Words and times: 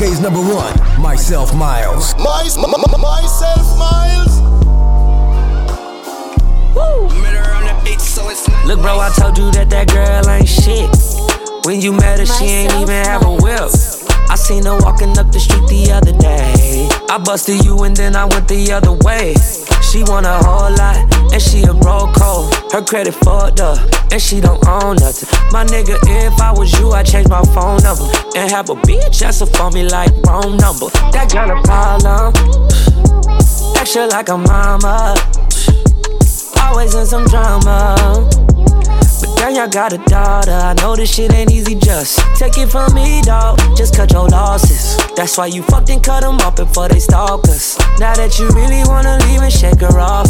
UK's 0.00 0.18
number 0.18 0.40
one, 0.40 0.72
myself 0.98 1.54
Miles. 1.54 2.14
My, 2.16 2.42
myself 2.96 3.78
Miles. 3.78 4.40
Look, 8.66 8.80
bro, 8.80 8.98
I 8.98 9.12
told 9.18 9.36
you 9.36 9.50
that 9.50 9.68
that 9.68 9.88
girl 9.88 10.26
ain't 10.30 10.48
shit. 10.48 10.88
When 11.66 11.82
you 11.82 11.92
met 11.92 12.18
her, 12.18 12.24
she 12.24 12.44
ain't 12.46 12.72
even 12.76 13.04
have 13.04 13.26
a 13.26 13.36
whip. 13.44 13.68
I 14.30 14.36
seen 14.36 14.64
her 14.64 14.78
walking 14.78 15.18
up 15.18 15.32
the 15.32 15.40
street 15.40 15.68
the 15.68 15.92
other 15.92 16.16
day. 16.16 16.88
I 17.10 17.18
busted 17.18 17.62
you 17.62 17.82
and 17.82 17.94
then 17.94 18.16
I 18.16 18.24
went 18.24 18.48
the 18.48 18.72
other 18.72 18.92
way. 18.92 19.34
She 19.90 20.04
want 20.04 20.24
a 20.24 20.38
whole 20.46 20.70
lot, 20.70 21.32
and 21.32 21.42
she 21.42 21.64
a 21.64 21.74
broke 21.74 22.14
hoe. 22.14 22.48
Her 22.70 22.80
credit 22.80 23.12
fucked 23.12 23.58
up, 23.58 23.76
and 24.12 24.22
she 24.22 24.40
don't 24.40 24.64
own 24.68 24.94
nothing. 24.96 25.28
My 25.50 25.64
nigga, 25.64 25.98
if 26.06 26.40
I 26.40 26.52
was 26.52 26.72
you, 26.78 26.92
I'd 26.92 27.06
change 27.06 27.26
my 27.28 27.42
phone 27.46 27.82
number 27.82 28.04
and 28.36 28.48
have 28.52 28.70
a 28.70 28.76
bitch 28.76 29.20
answer 29.20 29.46
for 29.46 29.68
me 29.72 29.82
like 29.88 30.12
wrong 30.24 30.56
number. 30.58 30.86
That 31.10 31.32
girl 31.32 31.58
a 31.58 31.62
problem. 31.64 32.32
Extra 33.76 34.06
like 34.06 34.28
a 34.28 34.38
mama. 34.38 35.16
Always 36.62 36.94
in 36.94 37.06
some 37.06 37.24
drama. 37.24 38.49
But 39.40 39.46
then 39.46 39.56
y'all 39.56 39.68
got 39.68 39.94
a 39.94 39.98
daughter. 40.04 40.50
I 40.50 40.74
know 40.74 40.94
this 40.94 41.14
shit 41.14 41.32
ain't 41.32 41.50
easy, 41.50 41.74
just 41.74 42.18
take 42.36 42.58
it 42.58 42.68
from 42.68 42.92
me, 42.92 43.22
dawg. 43.22 43.58
Just 43.74 43.96
cut 43.96 44.12
your 44.12 44.28
losses. 44.28 44.98
That's 45.16 45.38
why 45.38 45.46
you 45.46 45.62
fucked 45.62 45.88
and 45.88 46.04
cut 46.04 46.20
them 46.20 46.36
up 46.40 46.56
before 46.56 46.88
they 46.88 46.98
stalk 46.98 47.48
us. 47.48 47.78
Now 47.98 48.12
that 48.16 48.38
you 48.38 48.50
really 48.50 48.82
wanna 48.84 49.16
leave 49.24 49.40
and 49.40 49.50
shake 49.50 49.80
her 49.80 49.98
off, 49.98 50.28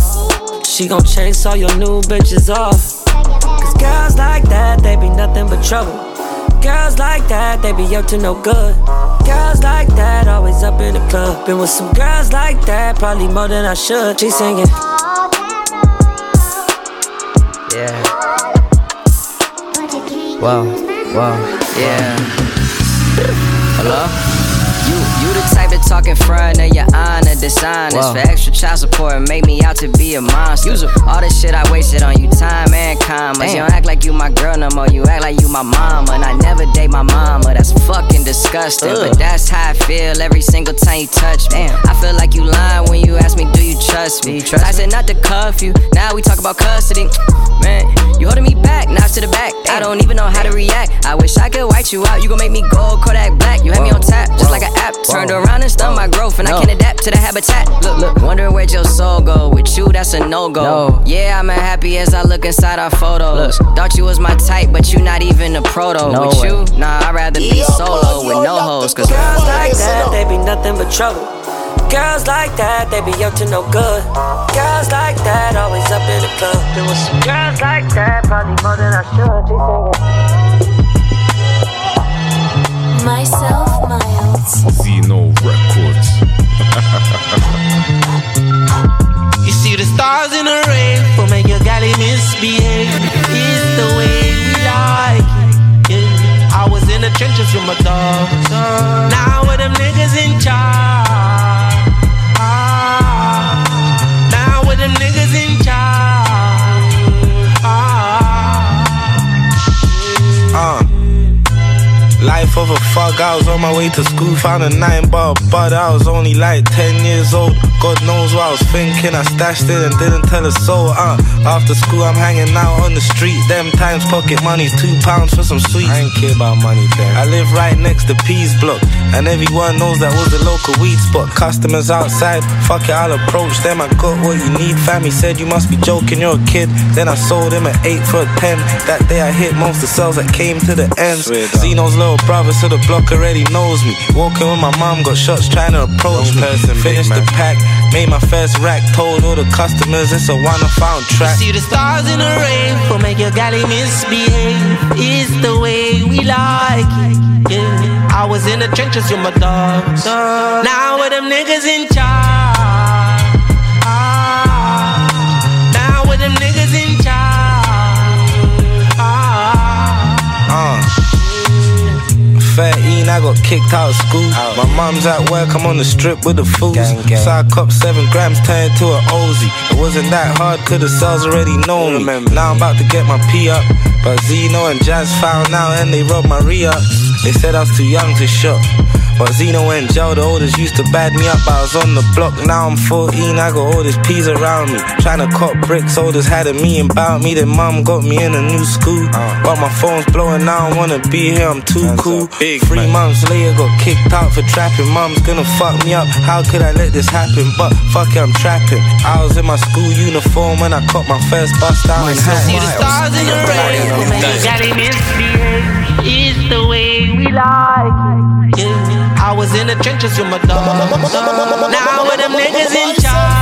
she 0.64 0.86
gon' 0.86 1.02
chase 1.02 1.45
all 1.45 1.56
your 1.56 1.74
new 1.77 2.00
bitches 2.02 2.55
off. 2.55 3.05
Cause 3.05 3.74
girls 3.83 4.16
like 4.16 4.45
that, 4.45 4.80
they 4.80 4.95
be 4.95 5.09
nothing 5.09 5.48
but 5.48 5.61
trouble. 5.64 5.91
Girls 6.62 6.97
like 7.00 7.27
that, 7.27 7.62
they 7.62 7.72
be 7.72 7.97
up 7.97 8.06
to 8.06 8.16
no 8.16 8.41
good. 8.41 8.77
Girls 9.27 9.61
like 9.61 9.88
that, 9.97 10.28
always 10.28 10.62
up 10.62 10.81
in 10.81 10.94
the 10.94 11.00
club. 11.08 11.47
Been 11.47 11.58
with 11.58 11.70
some 11.70 11.92
girls 11.94 12.33
like 12.33 12.64
that, 12.66 13.00
probably 13.00 13.27
more 13.27 13.48
than 13.48 13.64
I 13.64 13.75
should. 13.75 14.20
She 14.20 14.31
singing. 14.31 14.69
Yeah. 17.75 18.19
Whoa, 20.41 20.64
wow, 21.14 21.36
yeah. 21.77 22.16
Hello? 23.77 24.08
You, 24.88 24.97
you 25.20 25.32
the 25.34 25.40
type 25.54 25.70
to 25.70 25.78
talk 25.88 26.06
in 26.06 26.16
front 26.16 26.58
of 26.58 26.74
your 26.74 26.86
honor, 26.94 27.34
dishonest. 27.34 27.96
Whoa. 27.96 28.12
For 28.12 28.18
extra 28.18 28.52
child 28.52 28.78
support 28.78 29.14
and 29.14 29.28
make 29.28 29.44
me 29.44 29.62
out 29.62 29.76
to 29.76 29.88
be 29.88 30.14
a 30.14 30.20
monster. 30.20 30.70
User. 30.70 30.88
All 31.06 31.20
this 31.20 31.40
shit 31.40 31.54
I 31.54 31.70
wasted 31.70 32.02
on 32.02 32.20
you, 32.20 32.28
time 32.30 32.72
and 32.72 32.98
commas. 33.00 33.38
Damn. 33.38 33.48
You 33.48 33.56
don't 33.62 33.72
act 33.72 33.86
like 33.86 34.04
you 34.04 34.12
my 34.12 34.30
girl 34.30 34.56
no 34.56 34.68
more, 34.74 34.88
you 34.88 35.04
act 35.04 35.22
like 35.22 35.41
you 35.41 35.48
my 35.48 35.62
mama. 35.62 36.12
And 36.12 36.24
I 36.24 36.36
never 36.38 36.64
date 36.72 36.91
my 36.91 37.02
mama, 37.02 37.54
that's 37.54 37.72
fucking 37.86 38.24
disgusting. 38.24 38.91
Ugh. 38.91 39.08
But 39.08 39.18
that's 39.18 39.48
how 39.48 39.70
I 39.70 39.72
feel 39.74 40.20
every 40.20 40.41
single 40.41 40.74
time 40.74 41.00
you 41.00 41.06
touch 41.06 41.50
me. 41.50 41.66
Damn. 41.66 41.86
I 41.86 41.94
feel 42.00 42.14
like 42.14 42.34
you 42.34 42.44
lying 42.44 42.88
when 42.91 43.00
you 43.04 43.16
ask 43.16 43.36
me, 43.36 43.50
do 43.52 43.64
you 43.64 43.78
trust 43.80 44.26
me? 44.26 44.36
You 44.36 44.42
trust 44.42 44.64
I 44.64 44.70
said 44.70 44.91
not 44.91 45.06
to 45.08 45.14
cuff 45.14 45.62
you, 45.62 45.72
now 45.92 46.14
we 46.14 46.22
talk 46.22 46.38
about 46.38 46.56
custody. 46.56 47.06
Man, 47.62 47.84
you 48.18 48.26
holding 48.26 48.44
me 48.44 48.54
back, 48.54 48.88
knives 48.88 49.12
to 49.12 49.20
the 49.20 49.28
back. 49.28 49.52
Damn. 49.64 49.76
I 49.76 49.80
don't 49.80 50.02
even 50.02 50.16
know 50.16 50.24
how 50.26 50.42
to 50.42 50.50
react. 50.50 51.04
I 51.04 51.14
wish 51.14 51.36
I 51.36 51.50
could 51.50 51.66
white 51.66 51.92
you 51.92 52.06
out, 52.06 52.22
you 52.22 52.28
gon' 52.28 52.38
make 52.38 52.52
me 52.52 52.62
gold, 52.70 53.02
Kodak 53.02 53.38
black. 53.38 53.64
You 53.64 53.72
had 53.72 53.82
me 53.82 53.91
on 53.91 54.00
tap, 54.00 54.28
just 54.30 54.44
Whoa. 54.44 54.50
like 54.50 54.62
an 54.62 54.72
app. 54.78 54.94
Turned 55.11 55.30
around 55.30 55.62
and 55.62 55.70
stunned 55.70 55.97
my 55.97 56.06
growth, 56.08 56.39
and 56.39 56.48
I 56.48 56.53
can't 56.53 56.70
adapt 56.70 57.03
to 57.05 57.11
the 57.11 57.16
habitat. 57.16 57.69
Look, 57.83 57.98
look, 57.98 58.16
wondering 58.22 58.53
where'd 58.53 58.70
your 58.72 58.84
soul 58.84 59.20
go? 59.20 59.48
With 59.48 59.77
you, 59.77 59.89
that's 59.89 60.14
a 60.14 60.20
no 60.27 60.48
go. 60.48 60.62
No. 60.62 61.03
Yeah, 61.05 61.39
I'm 61.39 61.48
happy 61.48 61.98
as 61.98 62.14
I 62.14 62.22
look 62.22 62.44
inside 62.44 62.78
our 62.78 62.91
photos. 62.91 63.61
Look. 63.61 63.77
Thought 63.77 63.97
you 63.97 64.05
was 64.05 64.19
my 64.20 64.34
type, 64.36 64.70
but 64.72 64.92
you 64.92 65.00
not 65.03 65.22
even 65.22 65.56
a 65.56 65.62
proto. 65.62 66.12
No 66.12 66.28
with 66.28 66.41
way. 66.41 66.48
you, 66.48 66.64
nah, 66.78 67.00
I'd 67.00 67.14
rather 67.14 67.41
be 67.41 67.62
solo 67.62 68.25
with 68.25 68.44
no 68.44 68.58
hoes. 68.61 68.94
Cause 68.94 69.08
girls 69.11 69.42
like 69.44 69.72
that, 69.72 70.11
they 70.12 70.25
be 70.25 70.38
nothing 70.38 70.77
but 70.77 70.91
trouble. 70.92 71.27
Girls 71.91 72.27
like 72.28 72.55
that, 72.56 72.88
they 72.91 73.00
be 73.03 73.25
up 73.25 73.34
to 73.34 73.44
no 73.50 73.62
good. 73.71 74.03
Girls 74.54 74.91
like 74.94 75.16
that, 75.27 75.56
always 75.56 75.91
up 75.91 76.03
in 76.06 76.22
the 76.22 76.28
club. 76.38 76.54
There 76.77 76.84
was 76.87 76.98
some 77.03 77.19
girls 77.27 77.60
like 77.60 77.88
that, 77.98 78.22
probably 78.31 78.54
more 78.62 78.77
than 78.78 78.94
I 78.94 79.03
should. 79.10 79.42
She 79.50 79.59
singing. 79.59 79.91
Myself, 83.04 83.59
my 84.41 84.71
Zeno 84.71 85.27
Records. 85.45 86.09
you 89.45 89.53
see 89.53 89.77
the 89.77 89.84
stars 89.95 90.33
in 90.33 90.47
the 90.47 90.65
rain 90.67 91.05
for 91.15 91.27
make 91.28 91.47
your 91.47 91.59
galley 91.61 91.93
misbehave. 91.99 92.89
It's 92.89 93.77
the 93.77 93.84
way 93.99 94.33
we 94.41 94.53
like 94.65 95.21
it. 95.91 96.01
Yeah. 96.01 96.49
I 96.53 96.67
was 96.71 96.89
in 96.89 97.03
the 97.03 97.11
trenches 97.11 97.53
with 97.53 97.67
my 97.67 97.75
dogs. 97.84 98.51
Now 99.12 99.43
with 99.49 99.59
them 99.59 99.75
niggas 99.75 100.17
in 100.17 100.41
charge. 100.41 101.77
Ah, 102.41 103.61
now 104.33 104.62
with 104.69 104.78
them 104.78 104.95
niggas 104.95 105.34
in 105.37 105.50
Of 112.56 112.69
a 112.69 112.77
fuck, 112.93 113.16
I 113.21 113.37
was 113.37 113.49
on 113.49 113.62
my 113.62 113.72
way 113.72 113.88
to 113.88 114.05
school, 114.05 114.34
found 114.37 114.62
a 114.62 114.69
nine 114.69 115.09
bar, 115.09 115.34
but 115.50 115.72
I 115.72 115.88
was 115.94 116.06
only 116.09 116.34
like 116.34 116.66
10 116.66 117.06
years 117.06 117.33
old. 117.33 117.55
God 117.81 117.97
knows 118.05 118.34
what 118.34 118.43
I 118.43 118.50
was 118.50 118.61
thinking, 118.69 119.15
I 119.15 119.22
stashed 119.22 119.65
it 119.71 119.81
and 119.81 119.97
didn't 119.97 120.28
tell 120.28 120.44
a 120.44 120.53
soul. 120.53 120.91
Uh, 120.91 121.16
after 121.47 121.75
school, 121.75 122.03
I'm 122.03 122.19
hanging 122.19 122.53
out 122.53 122.83
on 122.83 122.93
the 122.93 123.00
street. 123.00 123.39
Them 123.49 123.71
times, 123.78 124.05
pocket 124.10 124.43
money's 124.43 124.75
two 124.77 124.93
pounds 125.00 125.33
for 125.33 125.43
some 125.43 125.60
sweets. 125.60 125.89
I 125.89 126.00
ain't 126.05 126.15
care 126.21 126.34
about 126.34 126.60
money 126.60 126.84
then. 126.99 127.16
I 127.16 127.25
live 127.31 127.49
right 127.53 127.78
next 127.78 128.10
to 128.12 128.15
Peas 128.27 128.53
Block, 128.60 128.83
and 129.15 129.25
everyone 129.31 129.78
knows 129.78 130.03
that 130.03 130.12
was 130.12 130.28
the 130.34 130.43
local 130.44 130.75
weed 130.83 130.99
spot. 130.99 131.31
Customers 131.31 131.89
outside, 131.89 132.43
fuck 132.66 132.83
it, 132.83 132.93
I'll 132.93 133.15
approach 133.15 133.56
them. 133.62 133.81
I 133.81 133.89
got 133.94 134.21
what 134.27 134.37
you 134.37 134.50
need, 134.59 134.77
family 134.84 135.15
said 135.15 135.39
you 135.39 135.47
must 135.47 135.71
be 135.71 135.78
joking, 135.81 136.21
you're 136.21 136.37
a 136.37 136.47
kid. 136.50 136.69
Then 136.93 137.09
I 137.09 137.15
sold 137.15 137.55
him 137.55 137.65
an 137.65 137.78
8 137.87 138.03
for 138.10 138.21
a 138.27 138.28
10. 138.43 138.59
That 138.91 139.06
day 139.09 139.22
I 139.22 139.33
hit 139.33 139.55
most 139.55 139.81
of 139.81 139.89
the 139.89 139.93
sales 139.97 140.16
that 140.16 140.28
came 140.34 140.59
to 140.69 140.75
the 140.75 140.91
ends. 140.99 141.31
Zeno's 141.56 141.97
little 141.97 142.19
brother 142.27 142.40
to 142.49 142.69
the 142.69 142.81
block 142.87 143.12
already 143.12 143.45
knows 143.53 143.84
me. 143.84 143.95
Walking 144.15 144.49
with 144.49 144.61
my 144.61 144.73
mom, 144.78 145.03
got 145.03 145.17
shots 145.17 145.49
trying 145.49 145.73
to 145.73 145.84
approach 145.84 146.33
me. 146.34 146.41
Finished 146.81 147.12
the 147.12 147.21
pack, 147.37 147.56
made 147.93 148.09
my 148.09 148.19
first 148.19 148.59
rack, 148.59 148.81
told 148.95 149.25
all 149.25 149.37
the 149.37 149.45
customers 149.53 150.12
it's 150.12 150.28
a 150.28 150.34
one 150.34 150.61
I 150.61 150.69
found 150.81 151.05
track. 151.05 151.39
You 151.39 151.47
see 151.47 151.53
the 151.53 151.61
stars 151.61 152.09
in 152.09 152.19
the 152.19 152.33
rain 152.41 152.73
for 152.89 152.99
make 152.99 153.19
your 153.19 153.31
galley 153.31 153.61
misbehave. 153.67 154.56
It's 154.97 155.31
the 155.43 155.59
way 155.59 156.03
we 156.03 156.25
like 156.25 156.89
it. 156.89 157.53
Yeah. 157.53 158.09
I 158.12 158.27
was 158.27 158.47
in 158.47 158.61
the 158.61 158.69
trenches 158.69 159.11
with 159.11 159.21
my 159.21 159.33
dogs. 159.33 160.07
Now 160.07 160.99
with 160.99 161.11
them 161.11 161.28
niggas 161.28 161.67
in 161.67 161.89
charge. 161.89 162.59
I 173.20 173.22
got 173.22 173.44
kicked 173.44 173.75
out 173.75 173.91
of 173.91 173.97
school. 173.97 174.32
Out. 174.32 174.56
My 174.56 174.64
mom's 174.75 175.04
at 175.04 175.28
work, 175.31 175.54
I'm 175.54 175.66
on 175.66 175.76
the 175.76 175.84
strip 175.84 176.25
with 176.25 176.36
the 176.36 176.44
fools. 176.44 176.75
Gang, 176.75 177.04
gang. 177.04 177.20
So 177.20 177.31
I 177.31 177.44
cop 177.44 177.70
7 177.70 178.08
grams, 178.10 178.41
turned 178.41 178.72
to 178.78 178.97
an 178.97 179.04
Ozy. 179.12 179.53
It 179.70 179.78
wasn't 179.78 180.08
that 180.08 180.38
hard, 180.38 180.60
cause 180.60 180.81
the 180.81 180.88
cells 180.88 181.26
already 181.26 181.54
know 181.69 181.92
me. 181.92 182.04
Now 182.32 182.53
I'm 182.53 182.56
about 182.56 182.78
to 182.78 182.84
get 182.88 183.04
my 183.04 183.20
P 183.30 183.50
up. 183.50 183.60
But 184.03 184.20
Zeno 184.25 184.72
and 184.72 184.82
Jazz 184.82 185.12
found 185.20 185.53
out 185.53 185.76
and 185.76 185.92
they 185.92 186.03
robbed 186.03 186.28
my 186.28 186.41
re 186.41 186.64
up. 186.64 186.80
They 187.25 187.32
said 187.32 187.54
I 187.54 187.60
was 187.60 187.76
too 187.76 187.84
young 187.84 188.14
to 188.16 188.26
shop. 188.26 188.60
But 189.20 189.36
Zeno 189.36 189.69
and 189.69 189.84
Joe, 189.92 190.14
the 190.16 190.25
oldest, 190.25 190.56
used 190.56 190.76
to 190.81 190.84
bad 190.97 191.12
me 191.12 191.28
up. 191.28 191.44
I 191.44 191.60
was 191.60 191.76
on 191.76 191.92
the 191.92 192.00
block, 192.16 192.32
now 192.48 192.64
I'm 192.64 192.81
14. 192.88 193.36
I 193.36 193.53
got 193.53 193.76
all 193.76 193.84
these 193.84 194.00
peas 194.08 194.25
around 194.25 194.72
me. 194.72 194.81
Trying 195.04 195.20
to 195.20 195.28
cop 195.36 195.53
bricks, 195.69 195.98
oldest 196.00 196.25
had 196.26 196.47
a 196.47 196.54
me 196.54 196.80
and 196.80 196.91
about 196.91 197.20
me. 197.20 197.34
Then 197.34 197.53
mom 197.53 197.84
got 197.84 198.00
me 198.00 198.16
in 198.16 198.32
a 198.32 198.41
new 198.41 198.64
school. 198.64 199.04
Uh, 199.12 199.20
but 199.44 199.60
my 199.60 199.69
phone's 199.69 200.09
blowing, 200.09 200.48
now 200.48 200.64
I 200.64 200.70
don't 200.70 200.78
wanna 200.80 201.00
be 201.12 201.36
here, 201.36 201.44
I'm 201.53 201.60
too 201.60 201.84
cool. 202.00 202.33
Big 202.41 202.65
Three 202.65 202.89
man. 202.89 203.12
months 203.12 203.28
later, 203.28 203.53
got 203.60 203.68
kicked 203.77 204.09
out 204.09 204.33
for 204.33 204.41
trapping. 204.48 204.89
Mom's 204.89 205.21
gonna 205.21 205.45
fuck 205.60 205.77
me 205.84 205.92
up. 205.92 206.09
How 206.24 206.41
could 206.41 206.62
I 206.62 206.72
let 206.72 206.97
this 206.97 207.09
happen? 207.12 207.45
But 207.60 207.77
fuck 207.92 208.09
it, 208.16 208.24
I'm 208.24 208.33
trapping. 208.41 208.80
I 209.04 209.21
was 209.21 209.36
in 209.36 209.45
my 209.45 209.60
school 209.60 209.92
uniform 209.92 210.65
when 210.65 210.72
I 210.72 210.80
caught 210.89 211.04
my 211.12 211.21
first 211.28 211.53
bust 211.60 211.84
down 211.84 212.09
in 212.09 212.16
See 212.16 212.56
the 212.56 212.72
stars 212.72 213.12
in 213.12 213.28
the 213.28 213.36
rain. 213.45 214.41
Daddy 214.41 214.72
misbehave. 214.72 215.80
It's 216.03 216.41
the 216.48 216.66
way 216.66 216.70
we 217.21 217.33
like 217.33 217.93
it. 218.57 218.59
Yeah. 218.59 219.28
I 219.28 219.34
was 219.37 219.55
in 219.55 219.67
the 219.67 219.75
trenches 219.77 220.17
with 220.17 220.28
my 220.28 220.39
dog. 220.39 220.65
Now 220.65 222.05
with 222.09 222.17
them 222.17 222.33
niggas 222.33 222.75
in 222.75 222.97
charge. 222.97 223.40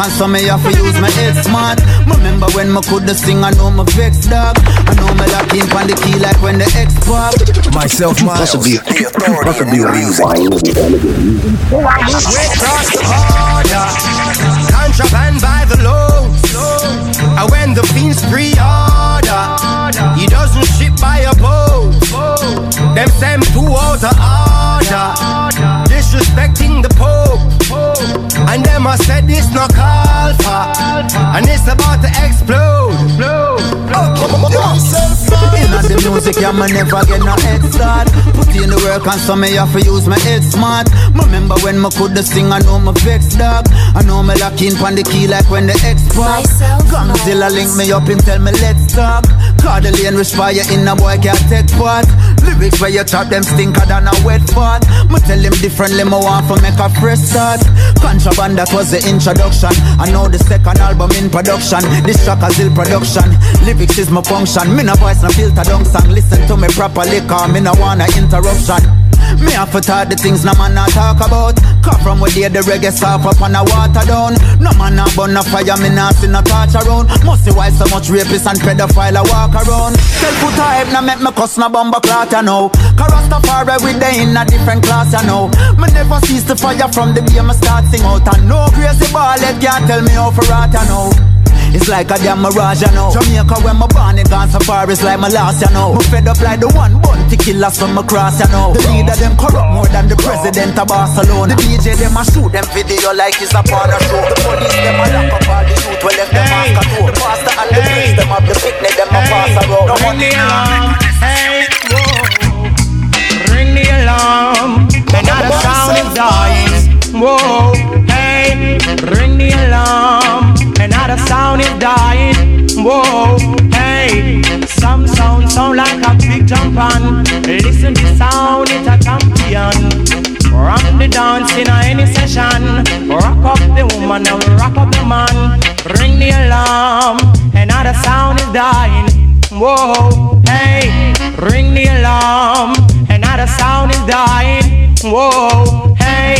In 0.00 0.08
the 0.08 0.08
work 0.08 0.10
so 0.10 0.26
me 0.26 0.44
have 0.44 0.62
to 0.62 0.70
use 0.70 0.98
my 1.00 1.10
head 1.10 1.34
smart. 1.44 1.78
Remember 2.08 2.46
when 2.56 2.72
me 2.72 2.80
could 2.88 3.08
sing, 3.10 3.44
I 3.44 3.50
know 3.52 3.70
my 3.70 3.84
vex 3.96 4.26
dog. 4.26 4.56
I 4.64 4.94
know 4.96 5.12
me 5.14 5.26
lock 5.32 5.52
in 5.52 5.70
on 5.76 5.86
the 5.86 5.94
key 6.00 6.18
like 6.18 6.40
when 6.42 6.58
the 6.58 6.64
X 6.76 6.94
pop. 7.04 7.34
Myself, 7.74 8.22
Miles, 8.22 8.38
Possibly 8.38 8.78
the 8.78 9.04
authority 9.08 9.60
in 9.60 9.66
music. 9.92 10.24
We 10.24 10.48
cross 12.56 12.88
the 12.92 13.00
border, 13.04 13.86
contraband 14.72 15.40
by 15.40 15.64
the 15.68 15.76
loads. 15.84 16.40
And 17.20 17.50
when 17.50 17.74
the 17.74 17.82
fiends 17.92 18.22
pre-order, 18.28 19.44
he 20.16 20.26
doesn't 20.26 20.64
ship 20.76 20.94
by 21.00 21.18
a 21.28 21.34
boat. 21.36 21.92
Them 22.94 23.08
send 23.20 23.42
two 23.52 23.60
out 23.60 24.02
of 24.02 24.16
them 28.80 28.86
I 28.86 28.96
said 28.96 29.26
this 29.28 29.52
no 29.52 29.66
call 29.68 29.99
the 35.90 35.98
music, 36.06 36.36
yeah, 36.38 36.54
me 36.54 36.70
never 36.70 37.02
get 37.06 37.20
no 37.20 37.34
head 37.42 37.62
start. 37.72 38.06
Put 38.38 38.54
in 38.54 38.70
the 38.70 38.78
work 38.86 39.06
and 39.06 39.20
so 39.20 39.34
me 39.34 39.58
have 39.58 39.72
to 39.74 39.80
use 39.82 40.06
my 40.06 40.18
head 40.22 40.42
smart. 40.42 40.86
Remember 41.18 41.58
when 41.66 41.82
me 41.82 41.90
could 41.98 42.14
sing, 42.22 42.52
I 42.52 42.60
know 42.62 42.78
my 42.78 42.92
vex 43.02 43.34
dog. 43.34 43.66
I 43.98 44.02
know 44.06 44.22
me 44.22 44.38
lock 44.38 44.60
in 44.62 44.76
on 44.78 44.94
the 44.94 45.02
key 45.02 45.26
like 45.26 45.48
when 45.50 45.66
the 45.66 45.74
X 45.82 46.06
pop. 46.14 46.46
Gongzilla 46.86 47.50
link 47.50 47.74
me 47.74 47.90
up 47.90 48.06
and 48.06 48.22
tell 48.22 48.38
me 48.38 48.52
let's 48.62 48.92
talk. 48.94 49.26
The 49.60 49.90
lane 50.02 50.16
rich 50.18 50.34
fire 50.36 50.66
in 50.72 50.84
a 50.86 50.94
boy 50.94 51.16
can't 51.18 51.40
take 51.48 51.70
part. 51.78 52.04
Lyrics 52.44 52.80
where 52.80 52.92
you 52.92 53.04
chop 53.04 53.32
them 53.32 53.42
stinker 53.42 53.86
than 53.86 54.06
a 54.06 54.14
wet 54.22 54.44
fart. 54.52 54.84
Me 55.08 55.18
tell 55.24 55.40
him 55.40 55.54
differently, 55.58 56.04
me 56.04 56.18
want 56.20 56.44
to 56.52 56.54
make 56.60 56.76
a 56.76 56.88
fresh 57.00 57.22
start. 57.22 57.64
Contraband 58.02 58.60
that 58.60 58.68
was 58.76 58.92
the 58.92 59.00
introduction. 59.08 59.72
I 59.96 60.10
know 60.12 60.28
the 60.28 60.38
second 60.38 60.78
album 60.78 61.10
in 61.16 61.30
production. 61.32 61.80
This 62.04 62.20
track 62.24 62.44
a 62.44 62.52
still 62.52 62.68
production. 62.74 63.32
Lyrics 63.64 63.96
is 63.96 64.10
my 64.10 64.20
function. 64.20 64.76
Me 64.76 64.84
no 64.84 64.94
voice 65.00 65.22
no 65.22 65.30
filter 65.32 65.64
down 65.64 65.79
song. 65.84 66.08
Listen 66.10 66.46
to 66.48 66.56
me 66.56 66.68
properly, 66.68 67.20
cause 67.28 67.50
me 67.52 67.60
no 67.60 67.72
wanna 67.78 68.06
interruption. 68.16 68.82
Me 69.38 69.52
have 69.52 69.70
to 69.70 69.80
talk 69.80 70.08
the 70.08 70.16
things 70.16 70.44
no 70.44 70.52
man 70.58 70.74
not 70.74 70.90
talk 70.90 71.22
about. 71.22 71.54
Come 71.86 72.00
from 72.02 72.20
where 72.20 72.50
the 72.50 72.60
reggae 72.66 72.90
soft 72.90 73.24
up 73.24 73.40
on 73.40 73.52
the 73.52 73.62
water 73.62 74.04
down. 74.04 74.34
No 74.58 74.74
man 74.74 74.96
not 74.96 75.14
burn 75.14 75.32
no 75.32 75.42
fire, 75.46 75.76
me 75.78 75.88
not 75.88 76.18
see 76.18 76.26
no 76.26 76.42
torch 76.42 76.74
around. 76.74 77.06
Must 77.22 77.44
see 77.44 77.54
why 77.54 77.70
so 77.70 77.86
much 77.94 78.10
rapists 78.10 78.48
and 78.50 78.58
pedophile 78.58 79.14
a 79.14 79.22
walk 79.30 79.54
around. 79.54 79.94
Tell 80.18 80.34
put 80.42 80.58
a 80.58 80.64
hype, 80.66 80.90
now 80.90 81.00
make 81.00 81.22
me 81.22 81.30
cuss 81.32 81.56
no 81.56 81.68
bomber 81.70 82.00
clot, 82.00 82.32
you 82.32 82.42
know. 82.42 82.68
Cause 82.98 83.12
Rastafari 83.12 83.78
with 83.84 84.00
they 84.02 84.20
in 84.20 84.36
a 84.36 84.44
different 84.44 84.82
class, 84.82 85.14
you 85.14 85.22
know. 85.26 85.46
Me 85.78 85.86
never 85.94 86.18
cease 86.26 86.44
the 86.44 86.56
fire 86.56 86.90
from 86.90 87.14
the 87.14 87.22
beer, 87.22 87.44
me 87.46 87.54
start 87.54 87.86
sing 87.86 88.02
out. 88.02 88.26
And 88.34 88.48
no 88.48 88.66
crazy 88.74 89.06
ball, 89.12 89.38
can't 89.62 89.86
tell 89.86 90.02
me 90.02 90.10
how 90.10 90.34
for 90.34 90.42
rat, 90.50 90.74
you 90.74 90.84
know. 90.90 91.29
It's 91.72 91.88
like 91.88 92.10
a 92.10 92.18
damn 92.18 92.42
mirage, 92.42 92.82
you 92.82 92.90
know. 92.92 93.10
Jamaica 93.14 93.62
when 93.62 93.76
my 93.76 93.86
born 93.86 94.18
it 94.18 94.28
gone 94.28 94.50
so 94.50 94.58
far, 94.60 94.90
it's 94.90 95.02
like 95.02 95.20
my 95.20 95.28
last, 95.28 95.62
you 95.62 95.70
know. 95.72 95.94
Me 95.94 96.04
fed 96.10 96.26
up 96.26 96.40
like 96.40 96.60
the 96.60 96.68
one 96.74 97.00
bounty 97.00 97.36
killers 97.36 97.78
from 97.78 97.96
across, 97.96 98.40
you 98.40 98.48
know. 98.50 98.72
The 98.74 98.80
leader 98.90 99.14
them 99.14 99.36
corrupt 99.38 99.70
more 99.72 99.86
than 99.86 100.08
the 100.08 100.16
president 100.16 100.78
of 100.78 100.88
Barcelona. 100.88 101.54
The 101.54 101.62
DJ 101.62 101.94
them 101.94 102.16
a 102.16 102.24
shoot 102.26 102.50
them 102.50 102.66
video 102.74 103.14
like 103.14 103.38
it's 103.40 103.54
a 103.54 103.62
porno 103.62 103.98
show. 104.10 104.18
The 104.18 104.36
police 104.42 104.80
them 104.82 104.98
a 104.98 105.06
lock 105.14 105.30
up 105.30 105.46
all 105.46 105.62
the 105.62 105.74
youth, 105.78 106.02
we 106.02 106.10
left 106.18 106.32
them 106.34 106.46
Hey. 106.50 106.74
mask 106.74 106.90
The 106.90 107.14
pastor 107.14 107.54
and 107.54 107.70
the 107.70 107.80
priest 107.86 108.14
them 108.18 108.28
have 108.34 108.46
the 108.50 108.54
picnic, 108.58 108.94
them 108.98 109.08
a 109.14 109.20
pass 109.30 109.54
around. 109.62 109.86
No 109.86 109.94
Ring 109.94 110.04
money 110.10 110.30
the 110.30 110.42
alarm, 110.42 110.98
hey, 111.22 111.70
whoa. 111.90 112.50
Ring 113.54 113.70
the 113.78 113.84
alarm, 114.02 114.70
another 115.14 115.54
sound 115.62 115.98
is 116.02 116.10
dying. 116.18 116.98
Whoa, 117.14 117.74
hey, 118.10 118.78
ring 119.14 119.38
the 119.38 119.50
alarm, 119.50 120.54
another 120.80 121.18
sound 121.26 121.60
is 121.60 121.74
dying. 121.78 122.34
Whoa, 122.76 123.38
hey, 123.72 124.42
some 124.66 125.06
sound 125.06 125.50
sound 125.50 125.76
like 125.76 126.00
a 126.06 126.12
big 126.16 126.46
jump 126.46 126.78
on. 126.78 127.24
Listen 127.44 127.94
to 127.94 128.06
sound, 128.16 128.68
it's 128.70 128.88
a 128.88 128.96
champion. 129.04 129.76
Rock 130.52 130.82
the 130.98 131.08
dance 131.08 131.52
in 131.56 131.68
any 131.68 132.06
session. 132.06 132.62
Rock 133.08 133.44
up 133.52 133.60
the 133.76 133.84
woman 133.96 134.26
and 134.26 134.44
rock 134.60 134.76
up 134.76 134.90
the 134.92 135.04
man. 135.04 135.60
Ring 135.98 136.18
the 136.18 136.30
alarm, 136.30 137.18
another 137.54 137.94
sound 138.04 138.38
is 138.40 138.50
dying. 138.52 139.08
Whoa, 139.52 140.40
hey, 140.46 141.14
ring 141.50 141.74
the 141.74 141.86
alarm, 141.98 142.74
another 143.08 143.46
sound 143.46 143.90
is 143.90 144.02
dying. 144.06 144.94
Whoa, 145.02 145.94
hey, 145.98 146.36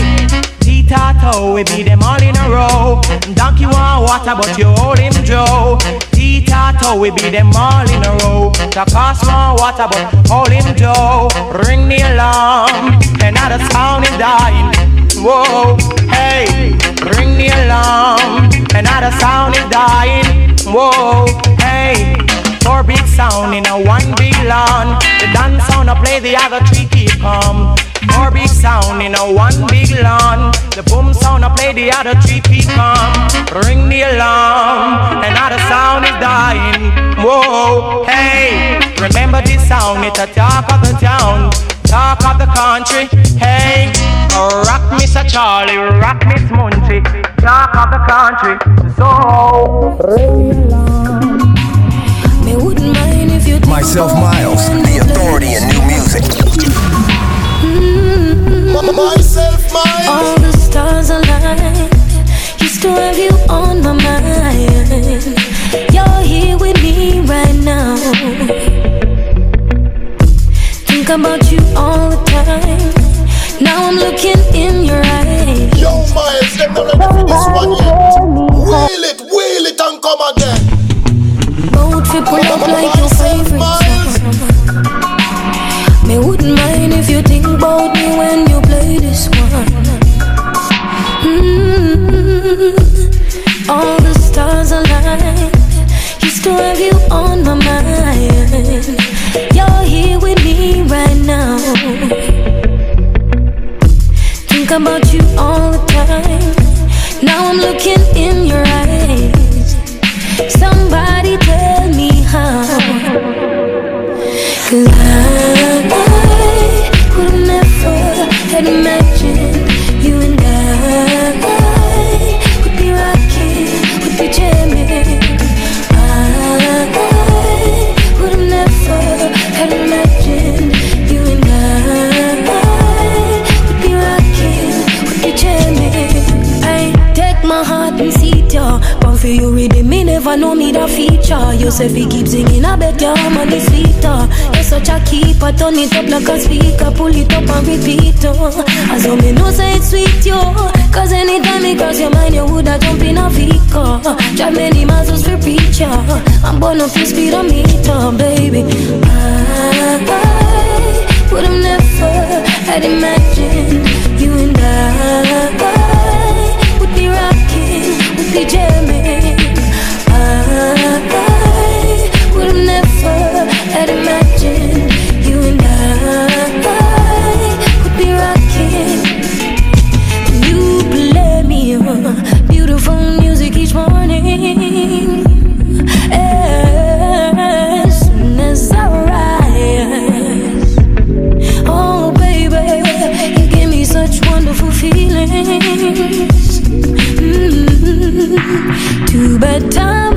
T-Tato, 0.61 1.55
we 1.55 1.65
beat 1.65 1.85
them 1.85 2.03
all 2.03 2.23
in 2.23 2.37
a 2.37 2.47
row. 2.49 3.01
Donkey 3.35 3.67
want 3.67 3.90
water, 4.11 4.35
but 4.35 4.59
you 4.59 4.67
hold 4.67 4.99
him 4.99 5.13
Joe. 5.23 5.79
T-Tato, 6.11 6.99
we 6.99 7.11
be 7.13 7.31
them 7.31 7.53
all 7.55 7.87
in 7.87 8.03
a 8.03 8.13
row. 8.23 8.51
The 8.75 8.85
cost 8.91 9.25
want 9.25 9.61
water, 9.61 9.87
but 9.87 10.07
hold 10.27 10.51
him 10.51 10.67
Joe. 10.75 11.29
Ring 11.63 11.89
the 11.89 12.03
alarm, 12.11 12.99
another 13.23 13.63
sound 13.71 14.03
is 14.05 14.17
dying. 14.19 14.75
Whoa, 15.23 15.77
hey, 16.11 16.75
ring 17.15 17.39
the 17.39 17.55
alarm, 17.63 18.51
another 18.75 19.13
sound 19.23 19.55
is 19.55 19.67
dying. 19.71 20.59
Whoa, 20.67 21.27
hey. 21.63 22.17
Four 22.65 22.83
big 22.83 23.07
sound 23.07 23.55
in 23.55 23.65
a 23.67 23.77
one 23.79 24.15
big 24.17 24.37
lawn. 24.45 24.99
The 25.21 25.27
dance 25.33 25.65
sound 25.65 25.89
I 25.89 25.95
play, 26.03 26.19
the 26.21 26.37
other 26.37 26.61
three 26.67 26.87
keep 26.87 27.21
calm. 27.21 27.75
Four 28.13 28.31
big 28.31 28.49
sound 28.49 29.03
in 29.03 29.15
a 29.15 29.33
one 29.33 29.67
big 29.69 29.91
lawn. 30.03 30.53
The 30.77 30.83
boom 30.87 31.13
sound 31.15 31.45
I 31.45 31.55
play, 31.55 31.73
the 31.73 31.91
other 31.93 32.15
three 32.23 32.41
keep 32.41 32.67
calm. 32.71 33.13
Ring 33.67 33.89
the 33.89 34.03
alarm, 34.03 35.23
another 35.25 35.59
sound 35.69 36.05
is 36.05 36.17
dying. 36.23 36.93
Whoa, 37.19 38.05
hey, 38.05 38.81
remember 39.01 39.43
this 39.43 39.67
sound? 39.67 40.05
It's 40.05 40.19
a 40.19 40.27
talk 40.27 40.73
of 40.73 40.81
the 40.81 40.95
town, 40.99 41.51
talk 41.85 42.25
of 42.25 42.39
the 42.39 42.47
country. 42.55 43.07
Hey, 43.39 43.93
oh, 44.33 44.63
rock 44.67 44.83
Mr. 44.99 45.29
Charlie, 45.29 45.77
rock 45.77 46.25
Miss 46.27 46.43
Munchie, 46.51 47.03
talk 47.39 47.75
of 47.75 47.91
the 47.91 48.01
country. 48.09 48.57
So 48.97 49.99
ring 50.07 50.49
the 50.49 50.75
alarm. 50.75 51.55
Me 52.45 52.57
wouldn't 52.57 52.95
mind 52.95 53.31
if 53.33 53.47
you 53.47 53.61
Myself, 53.69 54.13
Miles, 54.15 54.69
the 54.69 54.99
authority 55.03 55.55
in 55.55 55.67
new 55.69 55.83
music. 55.87 57.20
Myself, 58.83 59.73
Miles. 59.75 60.09
All 60.09 60.39
the 60.41 60.53
stars 60.53 61.11
align. 61.11 61.91
Used 62.61 62.81
to 62.83 62.89
have 62.89 63.19
you 63.19 63.31
on 63.49 63.83
my 63.83 63.93
mind. 63.93 64.91
You're 65.93 66.21
here 66.23 66.57
with 66.57 66.83
me 66.83 67.21
right 67.21 67.55
now. 67.57 67.97
Think 70.89 71.09
about 71.11 71.53
you 71.53 71.59
all 71.77 72.09
the 72.11 72.17
time. 72.25 73.63
Now 73.63 73.87
I'm 73.87 73.97
looking 73.97 74.41
in 74.55 74.85
your 74.85 75.03
eyes. 75.05 75.79
Yo, 75.79 75.91
Miles, 76.15 76.57
them 76.57 76.73
not 76.73 76.87
ready 76.87 77.05
for 77.13 77.25
this 77.29 77.47
one 77.53 77.73
yet. 77.77 78.21
Wheel 78.25 79.05
it, 79.11 79.21
wheel 79.21 79.67
it 79.67 79.81
and 79.81 80.01
come 80.03 80.23
again. 80.33 80.61
Boat 81.71 82.05
trip 82.07 82.25
pull 82.25 82.41
up 82.41 82.67
like 82.67 82.97
your 82.97 83.11
favorite 83.11 83.90
about 87.61 87.93
me 87.95 88.07
when 88.17 88.49
you 88.51 88.59
play 88.63 88.97
this 88.99 89.29
one. 89.29 89.69
Mm, 91.23 92.79
All 93.69 93.97
the 94.01 94.15
stars 94.15 94.73
align. 94.73 95.51
Used 96.23 96.43
to 96.45 96.51
have 96.55 96.81
you 96.81 96.93
on 97.11 97.43
my 97.45 97.55
mind. 97.55 98.51
You're 99.55 99.70
need 140.71 140.81
a 140.81 140.89
feature. 140.89 141.55
You 141.55 141.71
say 141.71 141.89
keep 142.07 142.27
singing, 142.27 142.65
I 142.65 142.77
bet 142.77 143.01
your 143.01 143.17
harmony 143.17 143.61
sweeter. 143.61 144.29
You're 144.55 144.63
such 144.63 144.89
a 144.89 145.01
keeper, 145.05 145.53
turn 145.53 145.75
it 145.75 145.95
up 145.95 146.09
like 146.09 146.29
a 146.29 146.39
speaker, 146.41 146.91
pull 146.97 147.15
it 147.15 147.33
up 147.33 147.49
and 147.49 147.67
repeat. 147.67 148.25
Oh. 148.25 148.65
As 148.91 149.05
though 149.05 149.17
me 149.17 149.33
know 149.33 149.51
say 149.51 149.77
it's 149.77 149.91
sweet, 149.91 150.25
yo. 150.27 150.39
Cause 150.93 151.13
anytime 151.13 151.65
it 151.65 151.79
cross 151.79 151.99
your 151.99 152.11
mind, 152.11 152.35
you 152.35 152.45
woulda 152.45 152.79
jump 152.79 153.03
in 153.03 153.19
a 153.19 153.29
vehicle. 153.31 154.01
Drive 154.37 154.55
many 154.55 154.85
miles 154.85 155.25
for 155.27 155.39
preacher. 155.39 155.91
I'm 156.45 156.61
born 156.61 156.81
off 156.81 156.97
your 156.97 157.07
speed, 157.07 157.35
I'm 157.35 157.47
meter, 157.47 158.13
baby. 158.17 158.63
I, 159.05 159.99
I 160.07 161.33
would 161.33 161.45
have 161.45 161.63
never 161.63 162.47
had 162.69 162.85
imagined 162.85 164.21
you 164.21 164.33
and 164.33 164.57
I 164.59 164.65
would 166.81 166.95
be 166.95 167.09
rocking, 167.09 168.17
would 168.17 168.33
be 168.33 168.45
jamming. 168.45 169.00
To 198.71 199.39
bedtime. 199.39 200.10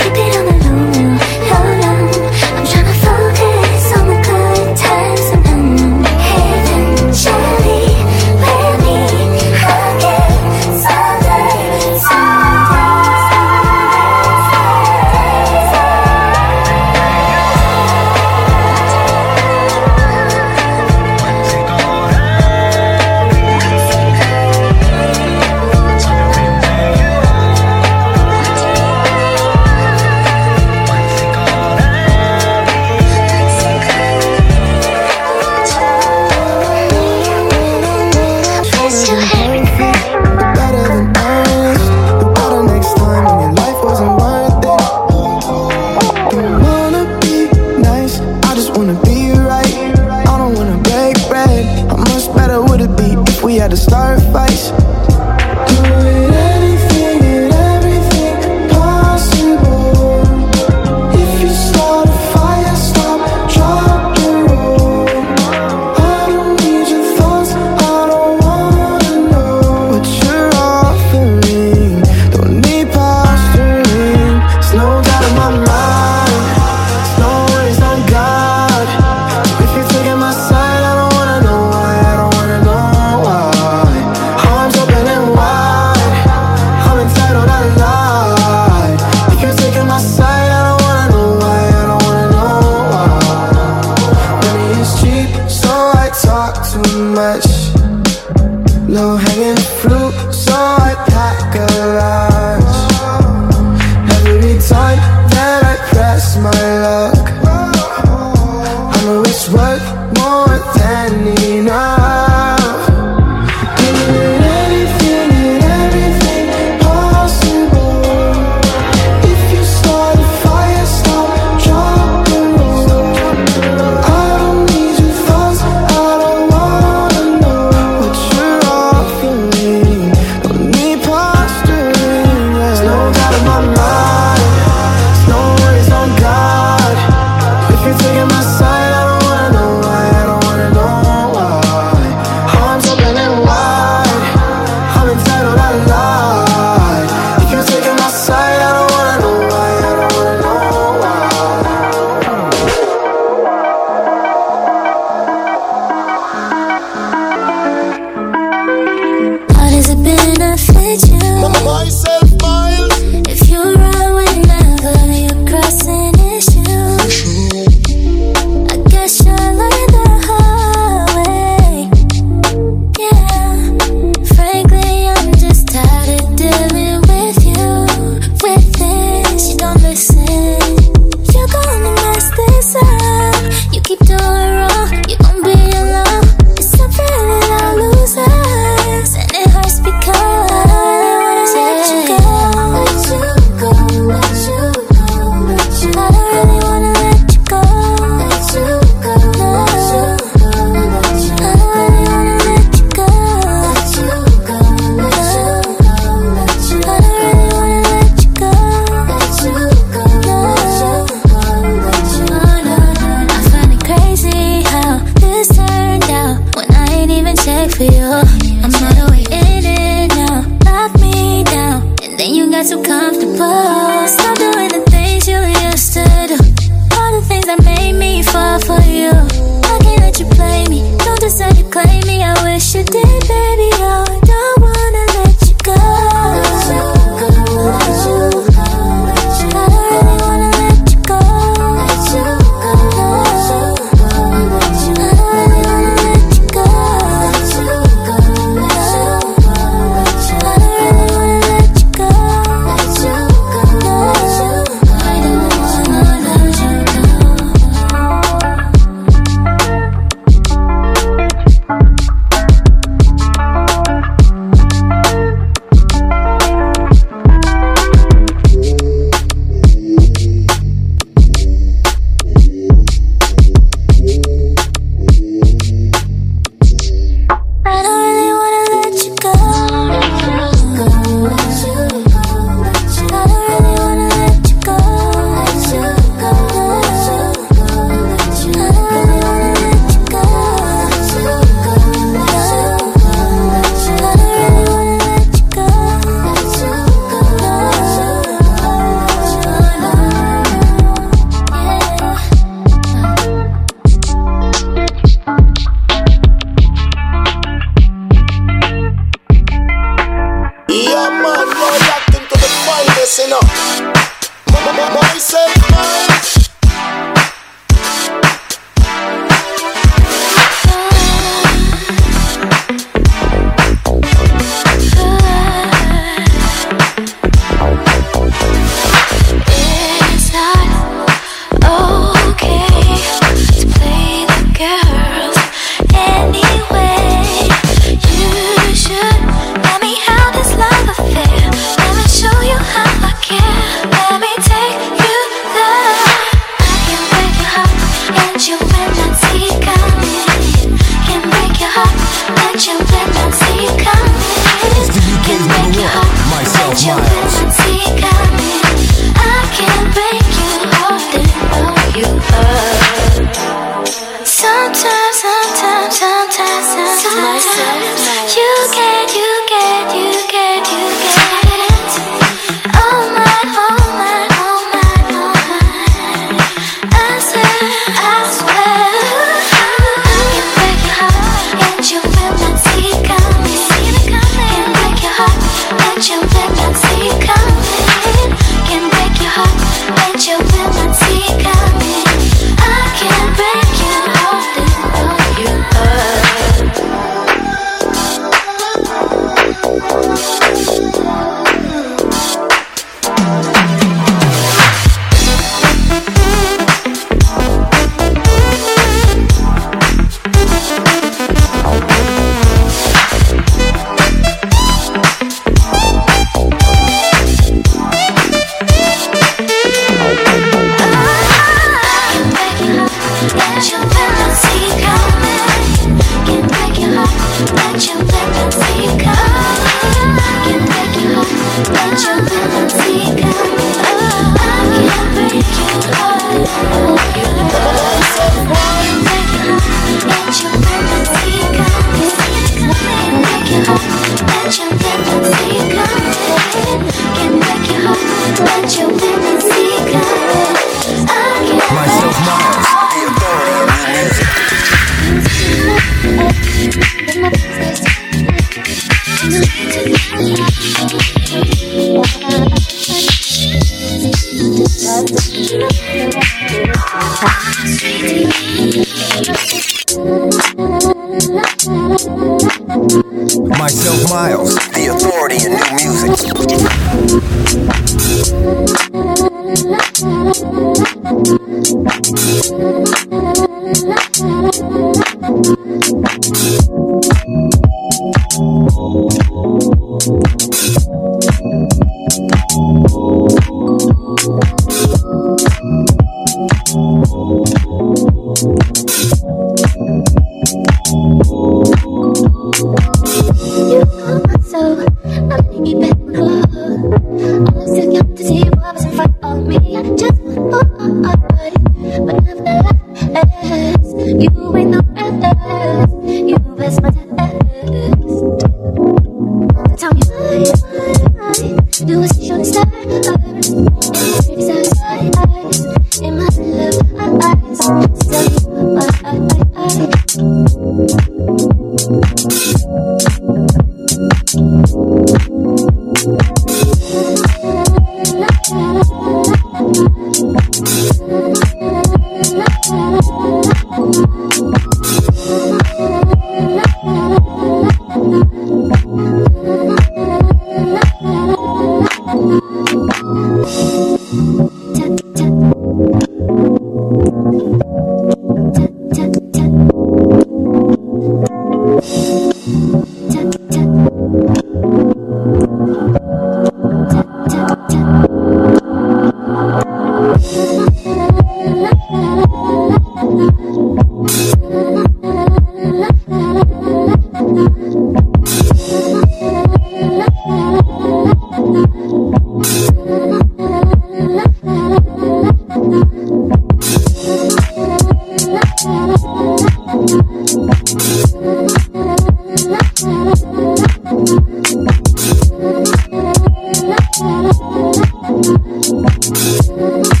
Now. 599.61 599.83
Just 599.83 600.00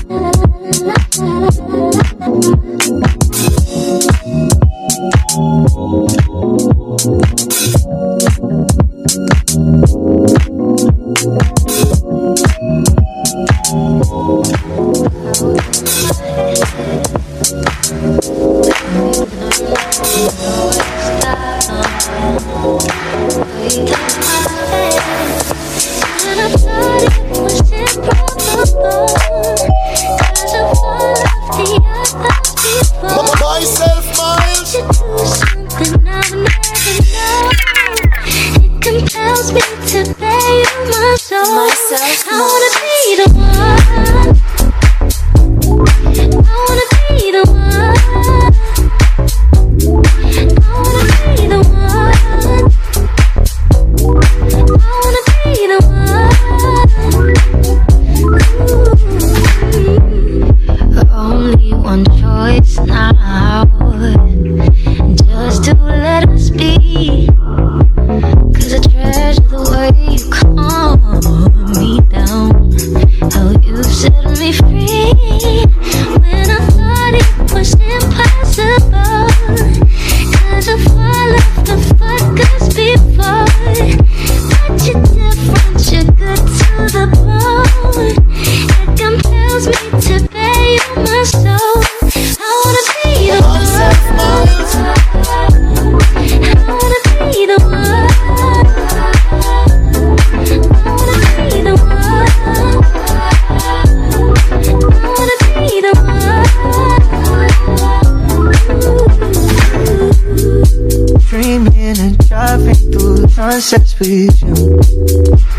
sunsets 113.61 113.99
with 113.99 114.41
you. 114.41 114.55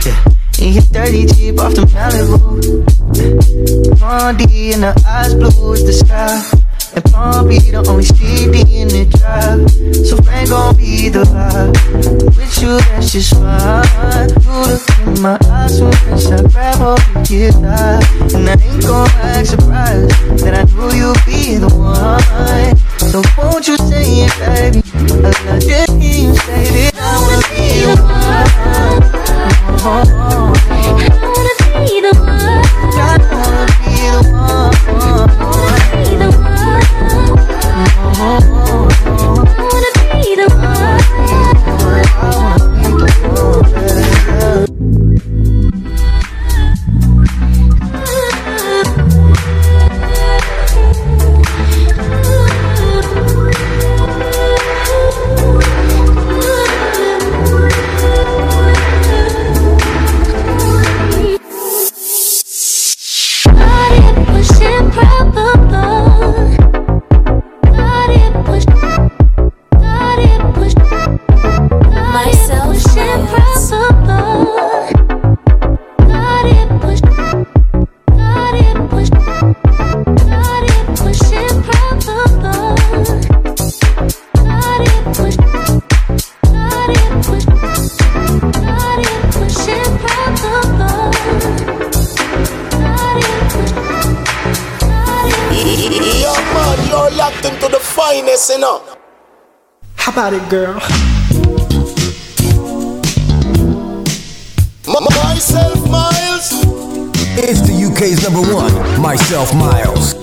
Yeah. 0.05 0.67
In 0.67 0.75
your 0.75 0.83
dirty 0.91 1.27
Jeep 1.27 1.59
off 1.61 1.75
the 1.75 1.83
Malibu. 1.95 2.83
Blondie 3.99 4.73
and 4.73 4.83
her 4.83 4.95
eyes 5.07 5.35
blue 5.35 5.75
as 5.75 5.85
the 5.85 5.93
sky. 5.93 6.43
And 6.95 7.05
Palm 7.07 7.49
be 7.49 7.59
the 7.59 7.85
only 7.88 8.03
CD 8.03 8.81
in 8.81 8.88
the 8.88 9.07
drive. 9.07 9.71
So 10.07 10.17
Frank 10.23 10.51
gon' 10.51 10.77
be 10.77 11.09
the 11.11 11.23
vibe. 11.25 12.37
With 12.37 12.59
you, 12.61 12.77
that's 12.91 13.12
just 13.12 13.35
fine. 13.35 14.29
You 14.43 14.53
look 14.67 14.83
in 14.99 15.23
my 15.23 15.38
eyes 15.47 15.81
when 15.81 15.95
I 15.95 16.43
grab 16.51 16.77
hold 16.77 17.01
of 17.17 17.31
your 17.31 17.53
thigh. 17.53 18.03
And 18.35 18.51
I 18.51 18.57
ain't 18.61 18.83
gon' 18.83 19.09
act 19.23 19.49
surprised 19.49 20.11
that 20.43 20.55
I 20.55 20.65
knew 20.75 20.91
you'd 20.91 21.23
be 21.25 21.57
the 21.57 21.71
one. 21.71 22.77
So 22.99 23.23
won't 23.38 23.69
you 23.69 23.77
How 99.94 100.11
about 100.11 100.33
it, 100.33 100.50
girl? 100.50 100.81
myself, 105.22 105.88
Miles. 105.88 106.50
It's 107.38 107.61
the 107.61 107.88
UK's 107.88 108.20
number 108.24 108.42
one, 108.52 109.00
Myself 109.00 109.55
Miles. 109.55 110.21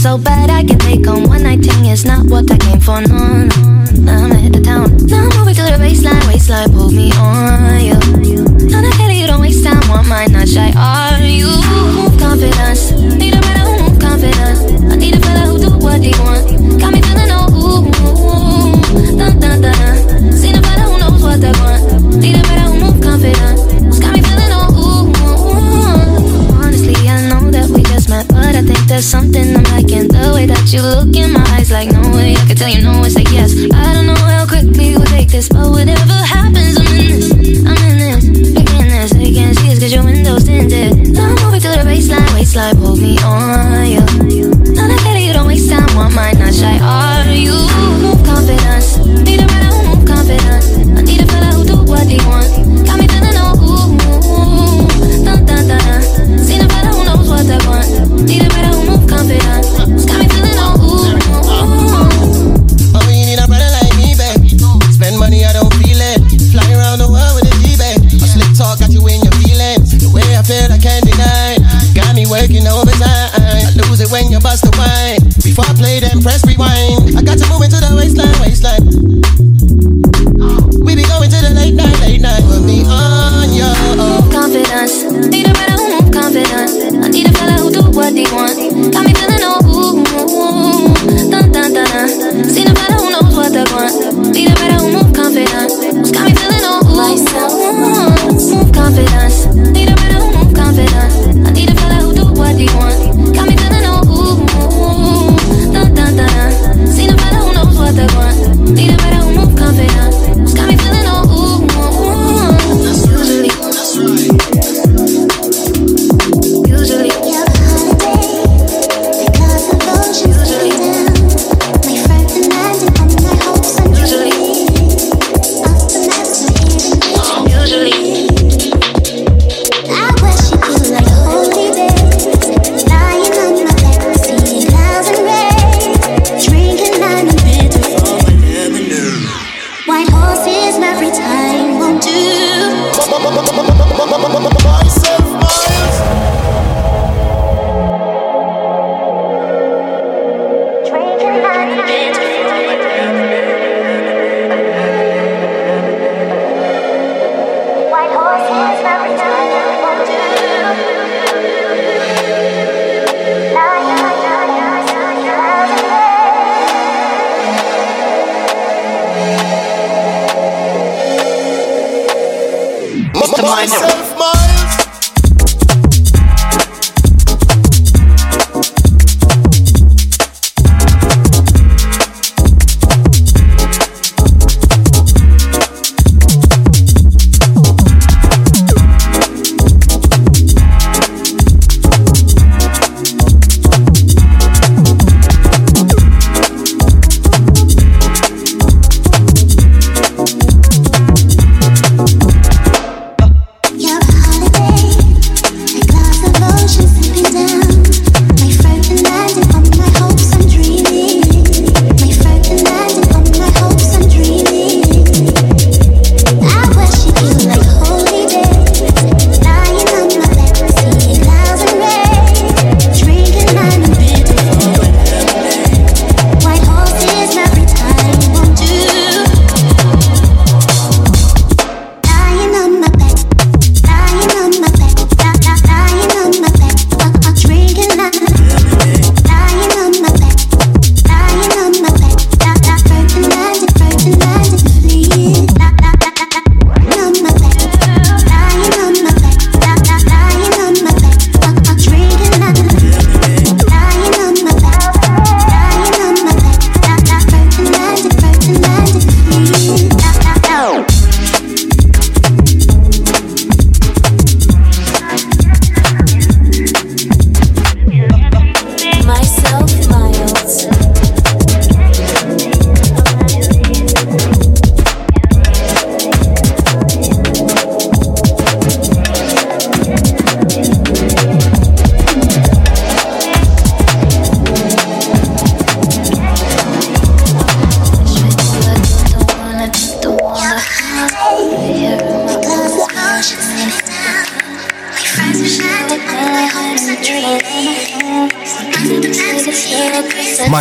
So 0.00 0.16
bad 0.16 0.48
I 0.48 0.64
can 0.64 0.78
take 0.78 1.06
on 1.08 1.28
one 1.28 1.42
night 1.42 1.60
thing. 1.60 1.84
It's 1.84 2.04
not 2.06 2.24
what 2.24 2.50
I 2.50 2.56
came 2.56 2.80
for, 2.80 3.02
no. 3.02 3.44
no. 4.00 4.12
I'm 4.12 4.32
at 4.32 4.52
the 4.52 4.62
town. 4.64 4.96
Now 5.04 5.28
I'm 5.28 5.32
moving 5.36 5.54
to 5.56 5.64
the 5.68 5.76
baseline, 5.76 6.24
waistline, 6.26 6.72
pull 6.72 6.90
me 6.90 7.12
on, 7.20 7.84
you. 8.24 8.40
Now 8.72 8.80
I 8.80 9.10
it, 9.12 9.20
you 9.20 9.26
don't 9.26 9.42
waste 9.42 9.62
time, 9.62 9.82
want 9.90 10.08
mine, 10.08 10.32
not 10.32 10.48
shy, 10.48 10.72
are 10.72 11.20
you? 11.20 11.52
Move 11.92 12.16
confidence, 12.18 12.92
need 13.20 13.36
a 13.36 13.40
better 13.44 13.64
move 13.76 14.00
confidence. 14.00 14.60
I 14.88 14.96
need 14.96 15.16
a 15.16 15.20
fella 15.20 15.52
who 15.52 15.58
do 15.60 15.70
what 15.84 16.00
he 16.00 16.16
want. 16.24 16.48
Got 16.80 16.92
me 16.94 17.02
feeling 17.02 17.32
oh 17.36 17.60
ooh, 17.60 19.18
dun 19.20 19.38
dun 19.38 19.60
dun. 19.60 20.32
Seen 20.32 20.56
a 20.56 20.62
fella 20.62 20.84
who 20.88 20.96
knows 20.96 21.22
what 21.22 21.40
they 21.44 21.52
want. 21.60 22.16
Need 22.16 22.40
a 22.40 22.42
better 22.48 22.59
there's 28.90 29.06
something 29.06 29.54
I'm 29.54 29.62
liking. 29.70 30.08
The 30.08 30.34
way 30.34 30.46
that 30.46 30.66
you 30.74 30.82
look 30.82 31.14
in 31.14 31.30
my 31.32 31.46
eyes, 31.54 31.70
like 31.70 31.92
no 31.94 32.02
way 32.10 32.34
I 32.34 32.42
can 32.42 32.56
tell 32.56 32.68
you 32.68 32.82
no 32.82 33.04
it's 33.06 33.14
like 33.14 33.30
yes. 33.30 33.54
I 33.70 33.94
don't 33.94 34.06
know 34.10 34.18
how 34.18 34.44
quickly 34.50 34.98
we'll 34.98 35.06
take 35.06 35.30
this, 35.30 35.48
but 35.48 35.70
whatever 35.70 36.18
happens, 36.26 36.74
I'm 36.74 36.90
in 36.98 37.06
this. 37.06 37.30
I'm 37.62 37.78
in 37.86 37.96
this. 38.02 38.24
Picking 38.50 38.90
this, 38.90 39.10
they 39.14 39.30
can't 39.30 39.54
see 39.56 39.70
us 39.70 39.78
'cause 39.78 39.92
your 39.94 40.02
window's 40.02 40.42
tinted. 40.42 41.14
Now 41.14 41.30
I'm 41.30 41.38
moving 41.38 41.62
to 41.62 41.70
the 41.70 41.86
baseline, 41.86 42.34
waistline, 42.34 42.76
pull 42.82 42.96
me 42.96 43.14
on, 43.22 43.86
yeah. 43.86 44.02
Now 44.74 44.90
that 44.90 45.00
better, 45.06 45.22
you 45.22 45.32
don't 45.38 45.46
waste 45.46 45.70
time, 45.70 45.86
want 45.94 46.12
mine, 46.12 46.36
not 46.42 46.52
shy, 46.52 46.74
are 46.82 47.30
you? 47.30 47.54
Move 48.02 48.20
confidence, 48.26 48.98
need 49.22 49.38
a 49.38 49.46
better 49.46 49.70
who 49.70 49.80
move 49.86 50.04
confidence. 50.04 50.66
I 50.98 51.02
need 51.06 51.22
a 51.22 51.26
fella 51.30 51.54
who 51.54 51.62
do 51.62 51.76
what 51.86 52.10
he 52.10 52.18
want. 52.26 52.59
basta 74.42 74.69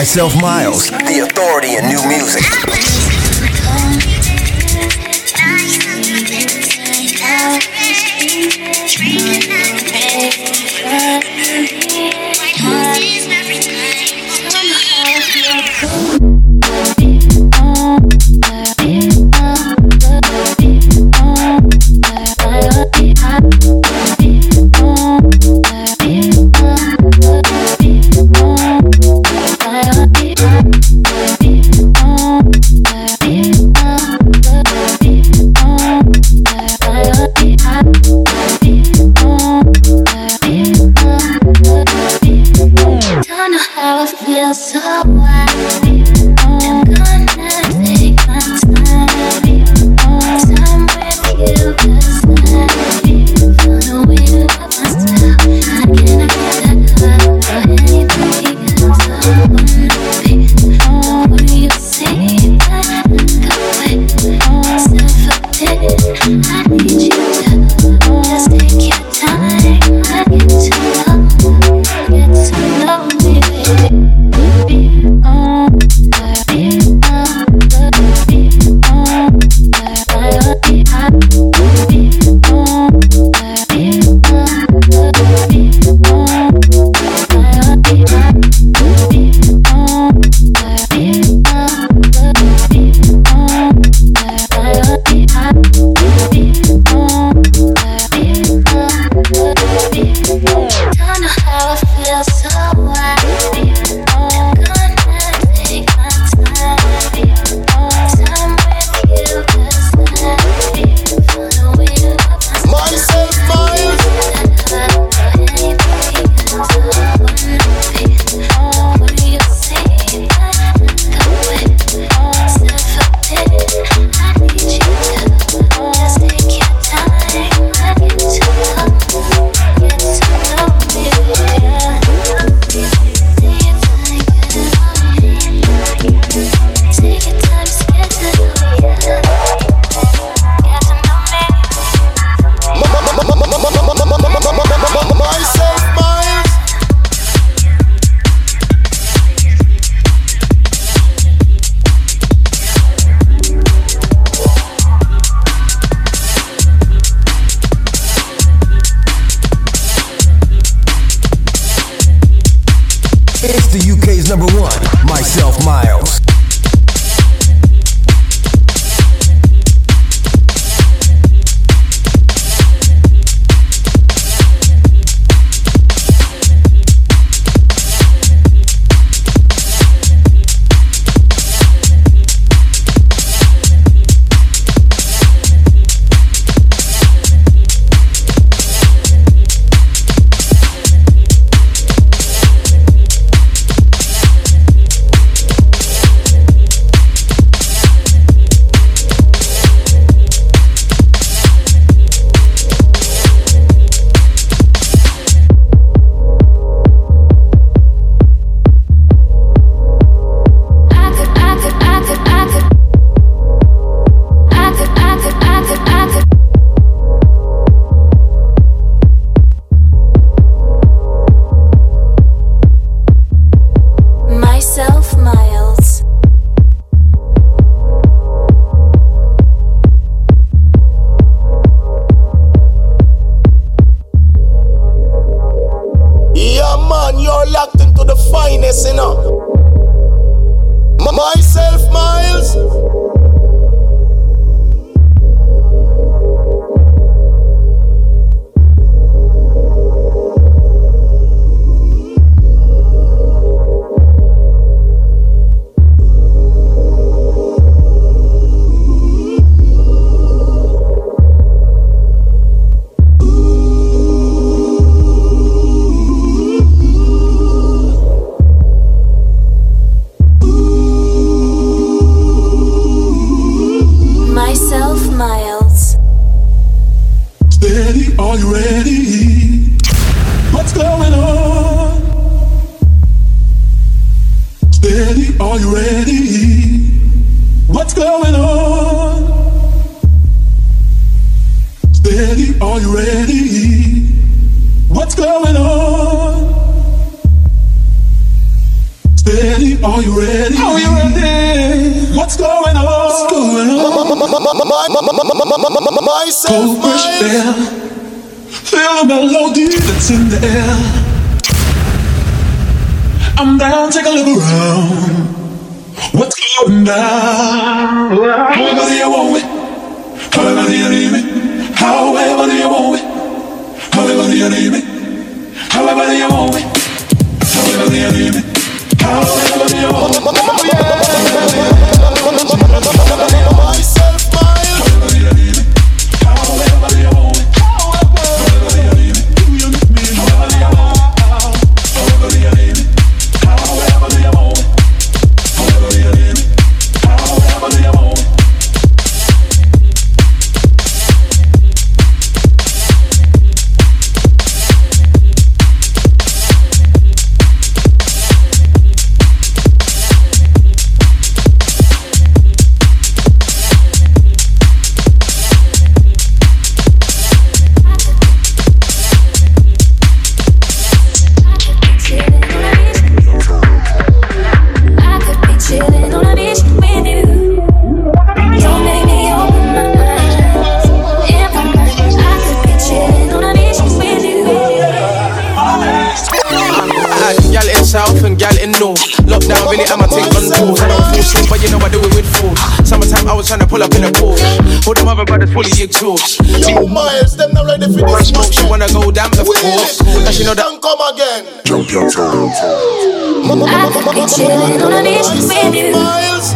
Myself 0.09 0.41
Miles, 0.41 0.89
the 0.89 1.19
authority 1.19 1.75
in 1.75 1.85
new 1.85 2.03
music. 2.07 2.68
ready? 277.69 278.15
Are 278.17 278.37
you 278.37 278.53
ready? 278.53 279.77
What's 280.51 280.73
going 280.73 281.13
on? 281.13 282.01
Steady, 284.71 285.37
are 285.39 285.59
you 285.59 285.75
ready? 285.75 286.87
What's 287.67 287.93
going 287.93 288.35
on? 288.35 289.19
Steady, 291.93 292.59
are 292.59 292.79
you 292.79 292.95
ready? 292.95 293.48
Are 299.81 300.01
you 300.03 300.11
ready? 300.19 300.57
Are 300.57 300.79
you 300.79 300.91
ready? 300.91 302.15
What's 302.15 302.35
going 302.35 302.75
on? 302.75 302.83
What's 302.85 303.31
going 303.31 303.69
on? 303.69 303.79
Myself, 306.03 306.65
Go 306.65 306.81
fresh 306.81 307.05
air. 307.21 307.53
Feel 308.49 309.05
the 309.07 309.15
melody 309.15 309.67
that's 309.69 310.09
in 310.11 310.27
the 310.29 310.39
air. 310.43 310.75
I'm 313.37 313.57
down, 313.57 313.89
take 313.91 314.05
a 314.05 314.09
look 314.09 314.27
around. 314.27 314.89
What's 316.13 316.35
going 316.57 316.83
down? 316.83 318.11
However 318.11 318.85
do 318.85 318.93
you 318.95 319.09
want 319.09 319.37
it? 319.37 319.45
However 320.33 320.63
do 320.67 320.77
you 320.77 320.89
need 320.89 321.13
it? 321.19 321.75
However 321.75 322.45
do 322.51 322.55
you 322.57 322.69
want 322.69 322.99
it? 322.99 323.05
However 323.93 324.23
do 324.27 324.37
you 324.37 324.49
need 324.49 324.73
it? 324.75 324.83
However 325.71 326.05
do 326.05 326.17
you 326.17 326.29
want 326.29 326.55
it? 326.55 326.65
However 327.47 327.89
do 327.89 327.95
you 327.95 328.11
need 328.11 328.35
it? 328.35 328.45
However 329.01 329.48
Oh, 330.01 330.07
do 330.07 330.67
you 330.67 330.88
Lockdown 389.69 389.77
really 389.77 389.85
am 389.91 390.01
I 390.01 390.07
take 390.09 390.25
on 390.33 390.43
tours. 390.49 390.81
I 390.81 390.87
don't 390.87 391.05
feel 391.13 391.23
sin, 391.23 391.45
but 391.49 391.61
you 391.61 391.69
know 391.69 391.77
I 391.79 391.89
do 391.89 391.99
it 392.01 392.13
with 392.15 392.27
force. 392.37 392.59
Summertime 392.87 393.27
I 393.27 393.33
was 393.33 393.47
trying 393.47 393.59
to 393.61 393.67
pull 393.67 393.83
up 393.83 393.93
in 393.93 394.03
a 394.03 394.09
Porsche. 394.09 394.87
All 394.87 394.93
them 394.93 395.07
other 395.07 395.25
brothers 395.25 395.51
fully 395.53 395.71
exhaust. 395.81 396.39
Yo, 396.67 396.87
Miles, 396.87 397.37
them 397.37 397.53
not 397.53 397.65
ready 397.65 397.85
for 397.85 398.01
this 398.17 398.29
smoke. 398.29 398.51
She 398.51 398.65
wanna 398.67 398.87
go 398.89 399.11
down, 399.11 399.31
of 399.37 399.47
Wheel 399.47 399.61
course. 399.61 400.01
it, 400.01 400.25
Cause 400.25 400.35
she 400.37 400.43
know 400.43 400.55
that. 400.55 400.65
and 400.67 400.81
come 400.81 400.99
again. 401.13 401.45
Jump 401.65 401.89
your 401.91 402.09
toes. 402.09 402.57
I 403.49 403.89
could 403.93 404.09
be 404.15 404.25
chilling 404.25 404.81
on 404.81 404.93
a 404.93 405.01
beach 405.03 405.29
with 405.29 405.75
you. 405.75 405.91
Miles. 405.93 406.53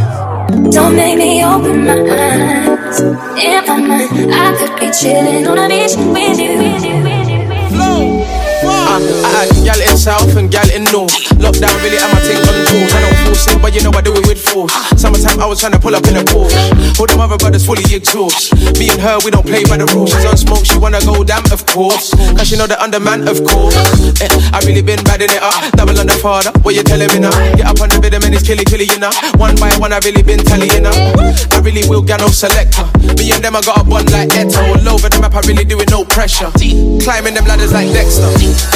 Don't 0.73 0.95
make 0.95 1.17
me 1.17 1.43
open 1.43 1.85
my 1.85 1.93
eyes. 1.93 2.99
If 3.37 3.69
I'm 3.69 3.89
right, 3.89 4.09
I 4.09 4.55
could 4.57 4.79
be 4.79 4.91
chilling 4.91 5.47
on 5.47 5.57
a 5.59 5.67
beach 5.69 5.95
with 5.97 6.39
you. 6.39 7.12
Uh, 8.93 9.01
I 9.25 9.49
had 9.49 9.65
gal 9.65 9.81
in 9.81 9.97
south 9.97 10.37
and 10.37 10.51
gal 10.53 10.69
in 10.69 10.85
north. 10.93 11.17
Lockdown 11.41 11.73
really 11.81 11.97
am 11.97 12.13
I 12.13 12.21
take 12.21 12.37
on 12.45 12.61
tours. 12.69 12.93
I 12.93 13.01
don't 13.01 13.17
feel 13.25 13.33
sin, 13.33 13.57
but 13.57 13.73
you 13.73 13.81
know 13.81 13.89
I 13.89 14.05
do 14.05 14.13
it 14.13 14.21
with 14.29 14.37
force. 14.37 14.69
Summertime 15.01 15.41
I 15.41 15.49
was 15.49 15.57
trying 15.59 15.73
to 15.73 15.81
pull 15.81 15.95
up 15.97 16.05
in 16.05 16.13
a 16.13 16.21
Porsche. 16.21 16.53
All 17.01 17.09
them 17.09 17.17
other 17.17 17.41
brothers 17.41 17.65
fully 17.65 17.81
exhaust. 17.89 18.53
Me 18.77 18.93
and 18.93 19.01
her, 19.01 19.17
we 19.25 19.33
don't 19.33 19.41
play 19.41 19.65
by 19.65 19.81
the 19.81 19.89
rules. 19.97 20.13
She's 20.13 20.29
on 20.29 20.37
smoke, 20.37 20.61
she 20.61 20.77
wanna 20.77 21.01
go 21.01 21.25
down, 21.25 21.41
of 21.49 21.65
course. 21.73 22.13
Cause 22.37 22.45
she 22.45 22.55
know 22.55 22.69
the 22.69 22.77
underman, 22.77 23.25
of 23.25 23.41
course. 23.41 23.73
Eh, 24.21 24.29
I 24.53 24.61
really 24.69 24.85
been 24.85 25.01
badding 25.01 25.33
it 25.33 25.41
up. 25.41 25.57
Double 25.73 25.97
on 25.97 26.05
the 26.05 26.13
father, 26.21 26.53
what 26.61 26.77
you 26.77 26.85
telling 26.85 27.09
me 27.09 27.17
now? 27.17 27.33
Get 27.57 27.65
up 27.65 27.81
on 27.81 27.89
the 27.89 27.97
rhythm 27.97 28.21
and 28.29 28.37
it's 28.37 28.45
killy 28.45 28.61
killy, 28.61 28.85
you 28.85 29.01
know. 29.01 29.09
One 29.41 29.57
by 29.57 29.73
one, 29.81 29.89
I 29.89 30.05
really 30.05 30.21
been 30.21 30.45
tallying 30.45 30.85
up. 30.85 30.93
I 31.49 31.57
really 31.65 31.81
will 31.89 32.05
get 32.05 32.21
no 32.21 32.29
selector. 32.29 32.85
Me 33.17 33.33
and 33.33 33.41
them, 33.41 33.57
I 33.57 33.65
got 33.65 33.81
a 33.81 33.83
bond 33.83 34.13
like 34.13 34.29
Eto. 34.37 34.61
All 34.69 34.93
over 34.93 35.09
the 35.09 35.17
map, 35.17 35.33
I 35.33 35.41
really 35.49 35.65
do 35.65 35.81
it 35.81 35.89
no 35.89 36.05
pressure. 36.05 36.53
Climbing 37.01 37.33
them 37.33 37.49
ladders 37.49 37.73
like 37.73 37.89
Dexter. 37.89 38.29